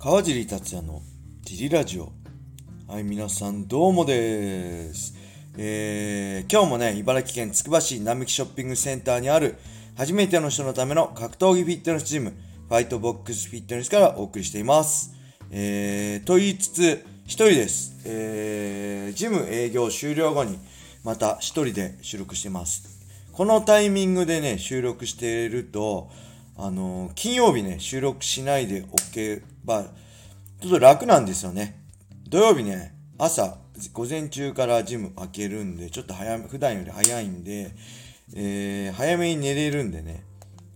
[0.00, 1.02] 川尻達也の
[1.42, 2.12] ジリラジオ。
[2.86, 5.16] はい、皆さんどうもです。
[5.56, 9.56] えー、今日もね、茨城県つくば市並木ショッピングセンターにある
[9.96, 12.32] 初めての人のための格闘技フィットネスジム、
[12.68, 15.16] ファイトボックスフィットネスからお送りしています。
[15.50, 18.00] えー、と言いつつ、一人です。
[18.04, 20.60] えー、ジム営業終了後に
[21.02, 23.00] また一人で収録してます。
[23.32, 26.08] このタイミングでね、収録していると、
[26.56, 29.84] あのー金曜日ね、収録しないでおけば、
[30.60, 31.78] ちょっと楽なんですよね。
[32.28, 33.58] 土曜日ね、朝、
[33.92, 37.70] 午前中からジム開けるんで、ちょっと早め、普段より早いんで、
[38.34, 40.24] えー、早めに寝れるんでね、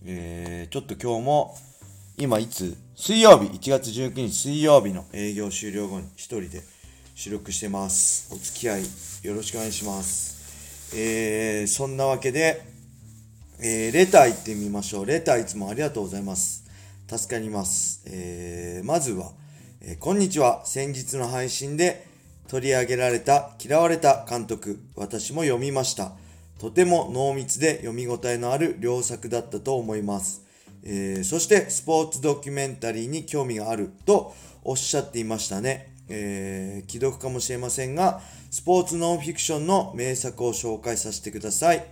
[0.05, 1.57] えー、ちょっと今日も、
[2.19, 6.63] 今いつ、水曜日、1月19日水曜日の営業終了後に一人で
[7.15, 8.33] 収録してます。
[8.33, 8.83] お付き合い
[9.23, 10.95] よろしくお願いします。
[10.95, 12.63] えー、そんなわけで、
[13.65, 15.07] えーレター行ってみましょう。
[15.07, 16.62] レターいつもありがとうございます。
[17.19, 18.03] 助かります。
[18.07, 19.33] えーまずは、
[19.83, 20.65] えーこんにちは。
[20.65, 22.07] 先日の配信で
[22.49, 26.13] 取り上げられた嫌われた監督、私も読みました。
[26.59, 30.43] とても濃密で読み応えのある良作だったと思います。
[30.85, 35.95] えーそしてスポーツドキュメンタリーに興味があるとおっしゃっていましたね。
[36.09, 41.85] えー既読かもしれませんが、スポーツノンフィクションの名作を紹介させてください。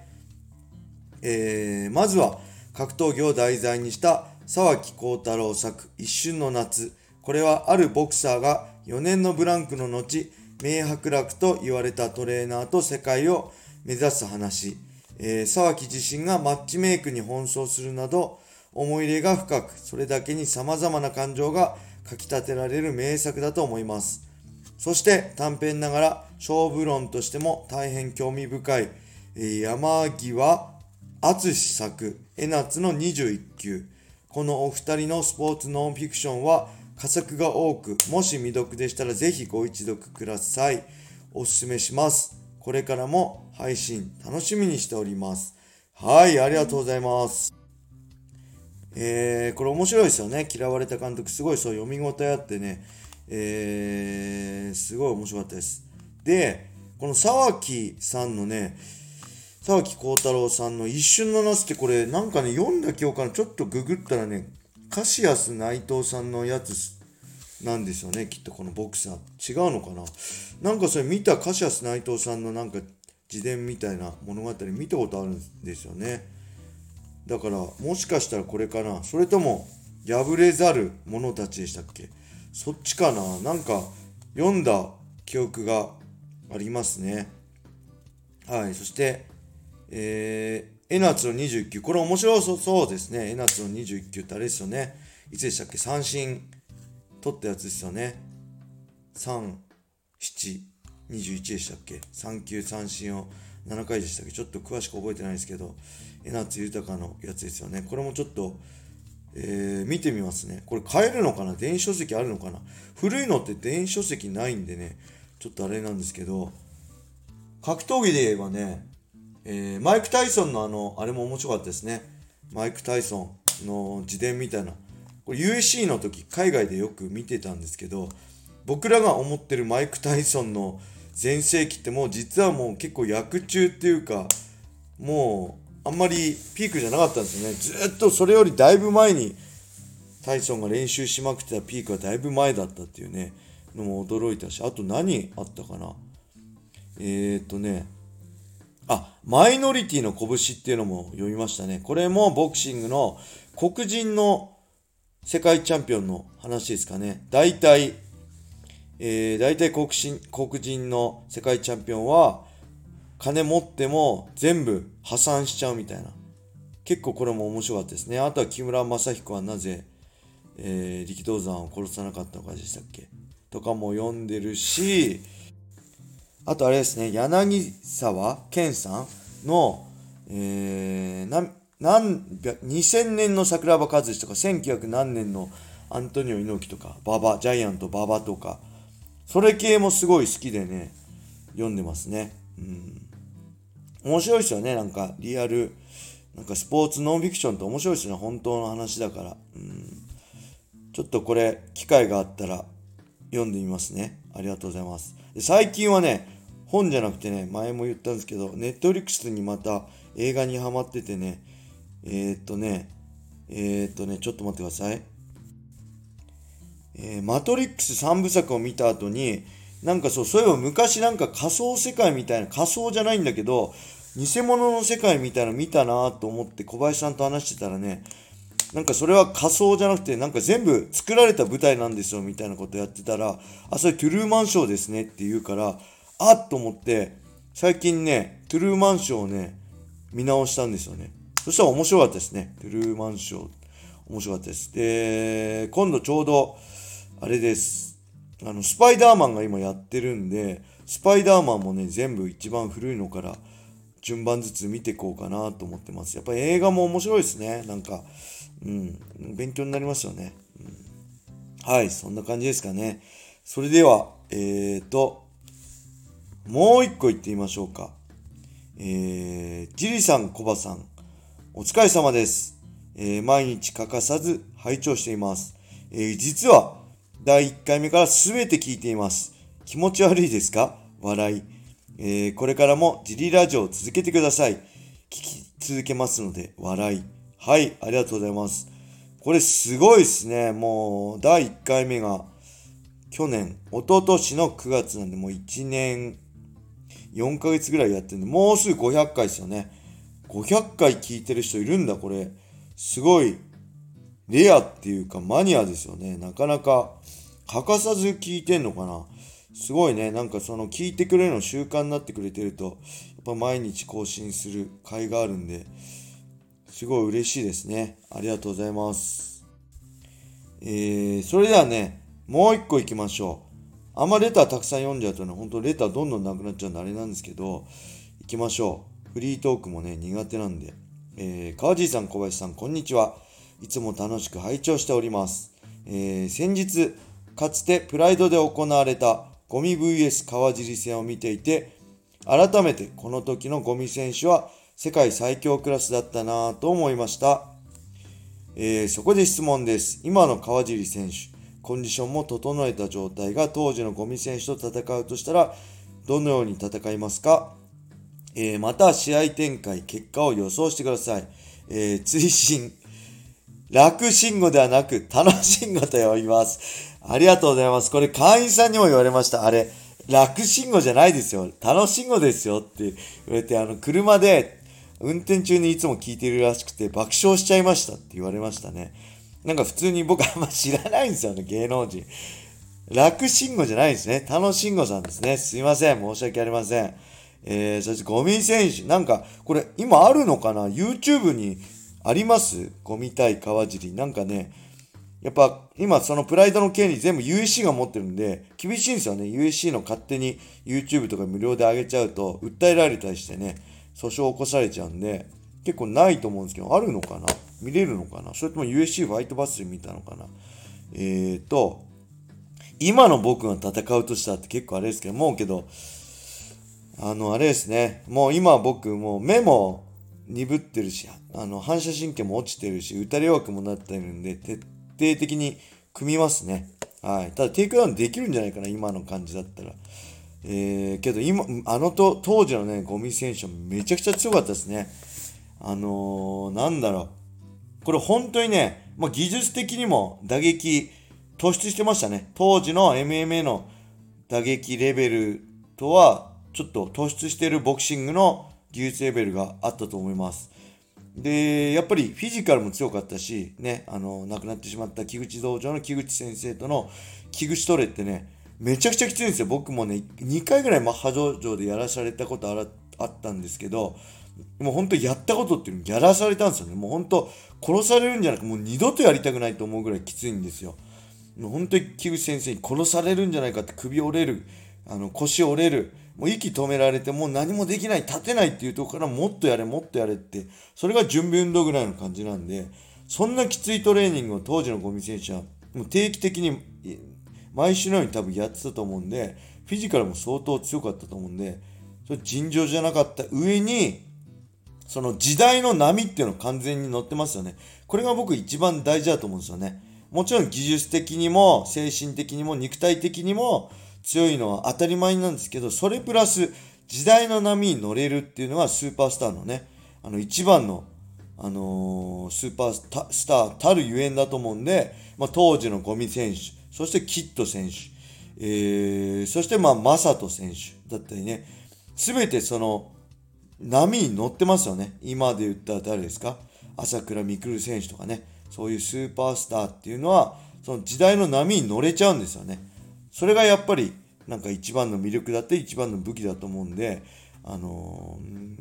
[1.21, 2.39] えーまずは
[2.73, 6.91] 格闘技を題材にした沢木幸太郎作「一瞬の夏」
[7.23, 10.29] これはあるボクサーが4年のブランクの後
[10.61, 13.53] 名伯楽と言われたトレーナーと世界を
[13.85, 14.77] 目指す話、
[15.21, 18.41] えー沢木自身がマッチメイクに奔走するなど
[18.73, 24.23] 思い入れが深くそれだけに様々な感情がかき立てられる名作だと思います。
[24.79, 28.89] そして短編ながら勝負論としても大変興味深い、
[29.37, 30.75] えー山際
[31.21, 33.87] 敦作江夏の21球。
[34.31, 40.85] このお二人のスポーツノンフィクションは佳作が多く、もし未読でしたらぜひご一読ください。
[41.35, 42.41] おすすめします。
[42.61, 45.57] これからも配信楽しみにしております。
[45.95, 47.53] はい、ありがとうございます。
[48.95, 50.47] えー、これ面白いですよね。
[50.49, 52.85] 嫌われた監督、すごいそう読み応えあってね、
[53.27, 55.85] えー、すごい面白かったです。
[56.23, 58.77] で、この沢木さんのね、
[59.71, 64.49] 沢木幸太郎さんの一瞬の夏ってこれなんかね読んだ記憶からちょっとググったらね
[64.91, 66.75] カシアス内藤さんのやつ
[67.63, 69.15] なんですよねきっとこのボクサー。
[69.53, 70.03] 違うのかな？
[70.61, 72.81] なんかそれ見たカシアス内藤さんのなんか
[73.33, 76.27] 自伝みたいな物語見たことあるんですよね。
[77.29, 79.05] だからもしかしたらこれかな。
[79.05, 79.69] それとも
[80.05, 82.09] 破れざる者たちでしたっけ？
[82.53, 83.39] そっちかな？
[83.39, 83.85] なんか
[84.37, 84.91] 読んだ
[85.25, 85.91] 記憶が
[86.53, 87.31] ありますね。
[88.49, 89.30] はいそして
[89.91, 91.81] えー、江夏の21球。
[91.81, 93.31] これ面白そうそうですね。
[93.31, 94.95] 江夏の21球ってあれですよね。
[95.33, 95.79] いつでしたっけ？
[95.79, 96.43] 三振
[97.21, 98.21] 取ったやつですよね。
[99.17, 99.55] 3、
[100.21, 100.61] 7、
[101.11, 103.29] 21でしたっけ ?3 球三振を
[103.69, 104.33] 7回でしたっけ？
[104.33, 105.75] ちょっと詳しく覚えてないですけど、
[106.25, 107.85] 江夏豊のやつですよね。
[107.89, 108.59] これもちょっと、
[109.35, 110.63] えー見てみますね。
[110.67, 111.55] これ買えるのかな？
[111.55, 112.61] 電子書籍あるのかな？
[112.97, 114.99] 古いのって電子書籍ないんでね、
[115.39, 116.53] ちょっとあれなんですけど、
[117.63, 118.90] 格闘技で言えばね、
[119.45, 122.03] えーマイク・タイソンのあの、あれも面白かったですね。
[122.53, 123.35] マイク・タイソ
[123.65, 124.73] ンの自伝みたいな。
[125.25, 128.09] これ USC の時、海外でよく見てたんですけど、
[128.67, 130.81] 僕らが思ってるマイク・タイソンの
[131.15, 134.29] 全盛期ってもう実はもう結構役中っていうか、
[134.99, 137.55] もうあんまりピークじゃなかったんですよね。
[137.55, 139.35] ずっとそれよりだいぶ前に
[140.25, 143.33] タイソンが練習しまくってたピークはだいぶ前だったっていうね、
[143.75, 145.93] のも驚いたし、あと何あったかな
[146.99, 147.87] えー、っとね、
[148.93, 151.81] あ、マイノリティの拳っていうのも読みましたね。
[151.81, 153.21] これもボクシングの
[153.55, 154.57] 黒人の
[155.23, 157.25] 世界チャンピオンの話ですかね。
[157.31, 157.95] 大体、
[158.99, 162.43] えー、大体黒人黒人の世界チャンピオンは
[163.21, 166.11] 金持っても全部破産しちゃうみたいな。
[166.83, 168.19] 結構これも面白かったですね。
[168.19, 169.85] あとは木村正彦はなぜ、
[170.59, 173.09] えー力道山を殺さなかったのかでしたっけ
[173.51, 175.21] とかも読んでるし、
[176.51, 179.07] あとあれですね、柳沢健さ
[179.45, 179.87] んの、
[180.29, 185.49] えー、なん、なん、2000年の桜庭和志とか、1900何年の
[185.91, 188.59] アントニオ猪木とか、馬場、ジャイアント馬場とか、
[189.27, 190.93] それ系もすごい好きでね、
[191.53, 192.35] 読んでますね。
[192.59, 193.01] うん。
[194.11, 195.71] 面白いですよね、なんか、リアル、
[196.35, 199.37] なんかスポーツノンフィクションって面白いですね、本当の話だから。
[199.55, 200.03] うん。
[200.93, 202.65] ちょっとこれ、機会があったら
[203.31, 204.19] 読んでみますね。
[204.35, 205.15] ありがとうございます。
[205.39, 206.40] 最近はね、
[206.71, 209.83] 本じゃなくてね、前も言ったんですけど、ネットリックスにまた
[210.17, 211.43] 映画にハマっててね、
[212.05, 212.89] えー、っとね、
[213.49, 215.03] えー、っとね、ちょっと待ってください。
[216.95, 219.45] えー、マトリックス3部作を見た後に、
[219.83, 223.75] なんかそう、そういえば昔なんか仮想世界みたいな、仮想じゃないんだけど、
[224.17, 228.05] 偽物の世界みたいなの見たなと思って小林さんと話してたらね、
[228.75, 233.39] なんかそれは仮想じゃなくて、なんか全部作られた舞台なんですよみたいなことやってたら、
[233.71, 235.79] あ、それトゥルーマンショーですねって言うから、
[236.23, 237.17] あっと思って、
[237.55, 239.59] 最近ね、トゥルーマンショーをね、
[240.13, 241.11] 見直したんですよね。
[241.43, 242.55] そしたら面白かったですね。
[242.61, 243.49] トゥルーマンショー。
[244.07, 244.71] 面白かったです。
[244.75, 246.59] で、今度ちょうど、
[247.23, 247.99] あれです。
[248.45, 253.39] あの、スパイダーマンが今やってるんで、スパイダーマンもね、全部一番古いのから
[254.03, 256.17] 順番ずつ見ていこうかなと思ってます。
[256.17, 257.63] やっぱり映画も面白いですね。
[257.67, 258.03] なんか、
[258.63, 258.99] うん、
[259.37, 260.35] 勉強になりますよね。
[260.59, 263.01] うん、はい、そんな感じですかね。
[263.43, 265.30] それでは、えーと、
[266.49, 267.91] もう一個言ってみましょうか。
[268.79, 270.85] えー、ジリさん、コバさん、
[271.55, 272.59] お疲れ様です。
[272.97, 275.57] えー、毎日欠かさず拝聴しています。
[275.91, 276.79] えー、実は、
[277.25, 279.35] 第1回目から全て聞いています。
[279.67, 280.77] 気持ち悪いですか？
[281.01, 281.43] 笑い。
[281.99, 284.55] えー、これからもジリラジオを続けてください。
[284.55, 284.61] 聞
[285.11, 287.03] き続けますので、笑い。
[287.39, 288.69] はい、ありがとうございます。
[289.21, 290.53] これすごいですね。
[290.53, 292.25] もう、第1回目が、
[293.11, 296.19] 去年、一昨年の9月なんで、もう1年
[297.15, 299.71] 4ヶ月ぐらいやってるんで、もうすぐ500回ですよね。
[300.29, 302.31] 500回聞いてる人いるんだ、これ。
[302.77, 303.37] すごい、
[304.29, 306.17] レアっていうかマニアですよね。
[306.17, 306.93] なかなか
[307.49, 309.05] 欠かさず聞いてんのかな。
[309.55, 310.13] すごいね。
[310.13, 312.75] なんかその聞いてくれるの習慣になってくれてると、やっ
[313.25, 315.67] ぱ毎日更新する甲斐があるんで、
[316.69, 317.99] すごい嬉しいですね。
[318.11, 319.45] ありがとうございます。
[320.63, 323.50] えー、それではね、もう一個行きましょう。
[323.95, 327.67] あんまレターたくさん読んじゃうとね、ほんとレターどんどんなくなっちゃうんであれなんですけど、
[328.21, 329.13] 行きましょう。
[329.13, 330.75] フリートークもね、苦手なんで。
[331.17, 333.17] えー、川地さん、小林さん、こんにちは。
[333.61, 335.53] いつも楽しく拝聴しております。
[335.87, 336.95] えー、先日、
[337.37, 341.73] かつてプライドで行われたゴミ VS 川尻戦を見ていて、
[342.25, 347.47] 改めてこの時のゴミ選手は世界最強クラスだったなぁと思いました。
[348.57, 350.01] えー、そこで質問です。
[350.05, 351.17] 今の川尻選手、
[351.63, 355.55] コンディションも整えた状態が当時のゴミ選手と戦うとしたら、
[356.07, 357.55] どのように戦いますか、
[358.35, 361.29] えー、また試合展開、結果を予想してください。
[361.69, 362.73] えー、追伸、
[363.71, 366.99] 楽信号ではなく楽信号と呼びます。
[367.03, 367.91] ありがとうございます。
[367.91, 369.45] これ会員さんにも言われました。
[369.45, 369.71] あれ、
[370.09, 371.51] 楽信号じゃないですよ。
[371.63, 372.97] 楽信号ですよって言わ
[373.35, 374.61] れて、あの、車で
[374.99, 378.93] 運転中にいつも聞いてるらしくて爆笑しちゃいましたって言われましたね。
[379.45, 382.05] なんか普通に僕あんま知らないんですよね、芸能人。
[382.91, 384.27] 楽慎吾じゃないですね。
[384.29, 385.37] 楽慎吾さんですね。
[385.37, 386.01] すいません。
[386.01, 386.95] 申し訳ありません。
[387.45, 388.83] えー、そしてゴミ選手。
[388.83, 391.59] なんか、これ今あるのかな ?YouTube に
[392.05, 392.71] あります？
[392.83, 393.93] ゴミ対川尻。
[393.93, 394.53] なんかね、
[395.23, 399.25] やっぱ今そのプライドの権利全部 USC が持ってるんで、厳しいんですよね。
[399.25, 403.57] USC の勝手に YouTube とか無料で上げちゃうと、訴えられたりしてね、
[403.95, 405.27] 訴訟を起こされちゃうんで、
[405.65, 407.27] 結構ないと思うんですけど、あるのかな？
[407.61, 408.35] 見れるのかな？
[408.35, 410.27] それとも USC ファイトバスで見たのかな？
[410.93, 411.85] えーと、
[412.79, 415.69] 今の僕が戦うとしたって結構あれですけど、もうけど、
[416.99, 418.03] あの、あれですね。
[418.09, 419.87] もう今僕、もう目も
[420.29, 424.65] 鈍ってるし、あの、反射神経も落ちてるし、打たれ弱くもなってるんで、徹底
[424.99, 425.59] 的に
[425.93, 426.69] 組みますね。
[427.03, 427.33] はい。
[427.33, 429.73] ただ、テイクダウンできるんじゃないかな、今の感じだったら。
[430.45, 434.91] えー、けど今、あのと、当時のね、五味選手めちゃくちゃ強かったですね。
[435.61, 437.09] あのー、なんだろう。
[437.85, 440.91] これ本当にね、まあ、技術的にも打撃
[441.39, 442.31] 突出してましたね。
[442.35, 443.67] 当時の MMA の
[444.29, 445.41] 打撃レベル
[445.77, 450.51] とはちょっと突出してるボクシングの技術レベルがあったと思います。
[451.17, 456.91] で、やっぱりフィジカルも強かったし、ね、あの、亡くなってしまった木口道場の木口先生との
[457.33, 459.47] 木口トレってね、めちゃくちゃきついんですよ。
[459.47, 462.49] 僕もね、2回ぐらいマッハ上場でやらされたこと
[462.99, 463.97] あったんですけど、
[464.59, 466.75] もう本当やったことっていうのやらされたんですよね。
[466.75, 467.31] もう本当
[467.63, 470.77] 殺されるんじゃなくもう二度とやりたくないと思うぐらいきついんですよ。
[471.39, 474.43] もう本当に木口先生に殺されるんじゃないかって首折れる、
[474.87, 482.67] あの腰折れる、もう息止められてもう何もできない、立てないっていうところからもっとやれ、もっとやれって、それが準備運動ぐらいの感じなんで、
[483.09, 485.43] そんなきついトレーニングを当時のゴミ選手は
[485.75, 486.59] もう定期的に
[487.55, 491.61] 毎週のように多分やってたと思うんで、フィジカルも相当強かったと思うんで、
[492.07, 494.10] それ尋常じゃなかった上に、
[494.91, 497.55] その時代の波っていうの完全に乗ってますよね。
[497.87, 499.81] これが僕一番大事だと思うんですよね。
[500.11, 503.71] もちろん技術的にも精神的にも肉体的にも
[504.03, 506.53] 強いのは当たり前なんですけど、それプラス
[506.89, 509.69] 時代の波に乗れるっていうのがスーパースターのね、
[510.03, 510.83] あの一番の、
[511.39, 516.41] あのー、スーパースターたるゆえんだと思うんで、まあ、当時のゴミ選手、
[516.73, 517.77] そしてキッド選手、
[518.41, 521.47] えー、そしてまあ、マサト選手だったりね、
[521.95, 522.91] すべてその、
[523.61, 524.93] 波に乗ってますよね。
[525.03, 526.37] 今で言ったら誰ですか？
[526.77, 532.59] 朝倉未来選手とかね、そういうスーパースターっていうのは、その時代の波に乗れちゃうんですよね。
[533.11, 533.93] それがやっぱり、
[534.27, 537.03] なんか一番の魅力だって一番の武器だと思うんで、
[537.45, 538.57] あのー、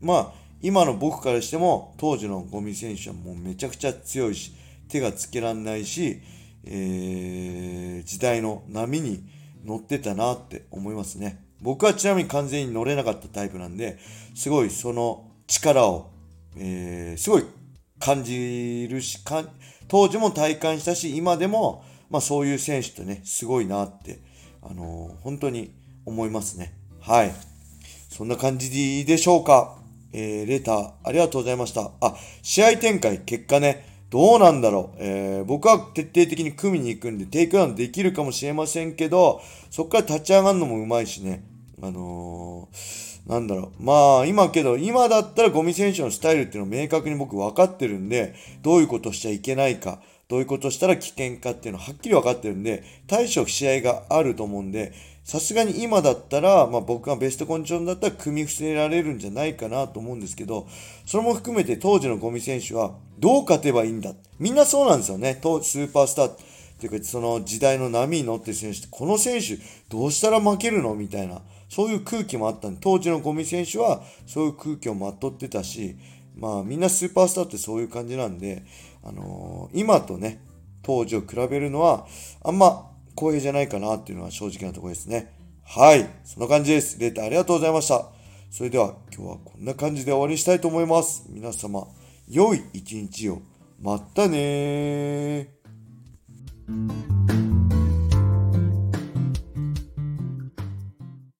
[0.00, 4.52] まあ、今の僕からしても、当時のゴミ選手はもうめちゃくちゃ強いし、
[4.88, 6.20] 手がつけらんないし、
[6.64, 9.22] えー、時代の波に
[9.64, 11.44] 乗ってたなって思いますね。
[11.62, 13.98] 僕はちなみに完全に乗れなかったタイプなんで、
[14.34, 16.10] すごいその力を、
[16.56, 17.44] えー、すごい
[17.98, 19.44] 感じるし、か
[19.88, 24.20] 当時も体感したし、今でも、まあそういう選手ってね、すごいなって、
[24.62, 25.74] あのー、本当に
[26.06, 26.74] 思いますね。
[27.00, 27.32] はい。
[28.08, 29.78] そんな感じでいいでしょうか。
[30.12, 31.92] えー、レター、ありがとうございました。
[32.00, 34.96] あ、試合展開、結果ね、どうなんだろう。
[34.98, 39.40] えー、僕は徹底的に組みに行くんで、テイクダウンできるかもしれませんけど、
[39.70, 41.44] そこから立ち上がるのもうまいしね。
[41.82, 43.82] あのー、なんだろう。
[43.82, 60.66] まあ、今けど、今だったら五味選手のスタイルっていうのを明確に僕分かってるんで、どういうことしちゃいけないか、どういうことしたら危険かっていうのははっきり分かってるんで、対処試合があると思うんで、さすがに今だったら、まあ、僕がベストコンディションだったら組み伏せられるんじゃないかなと思うんですけど、
[61.06, 64.14] それも含めて当時のゴミ選手はどう勝てばいいんだ。
[64.38, 65.38] みんなそうなんですよね。
[65.40, 66.36] 当スーパースターっ
[66.80, 69.58] ていうか、その時代の波に乗ってる選手って、この選手
[69.88, 70.94] どうしたら負けるの？
[70.94, 75.96] みたいな、そういう空気もあったんで、当時のゴミ選手はそういう空気をまとってたし、
[76.36, 78.64] まあみんなスーパースターってそういう感じなんで、
[79.02, 80.42] あのー、今とね、
[80.82, 82.06] 当時を比べるのは、
[82.42, 85.32] あんま光栄じゃないかなっていうのは正直なところですね。
[85.64, 86.08] はい。
[86.24, 86.98] そんな感じです。
[86.98, 88.06] レータありがとうございました。
[88.50, 91.24] それでは今日はこんな感じで終わりにしたいと思います。
[91.28, 91.86] 皆様、
[92.28, 93.42] 良い一日を。
[93.80, 95.54] またね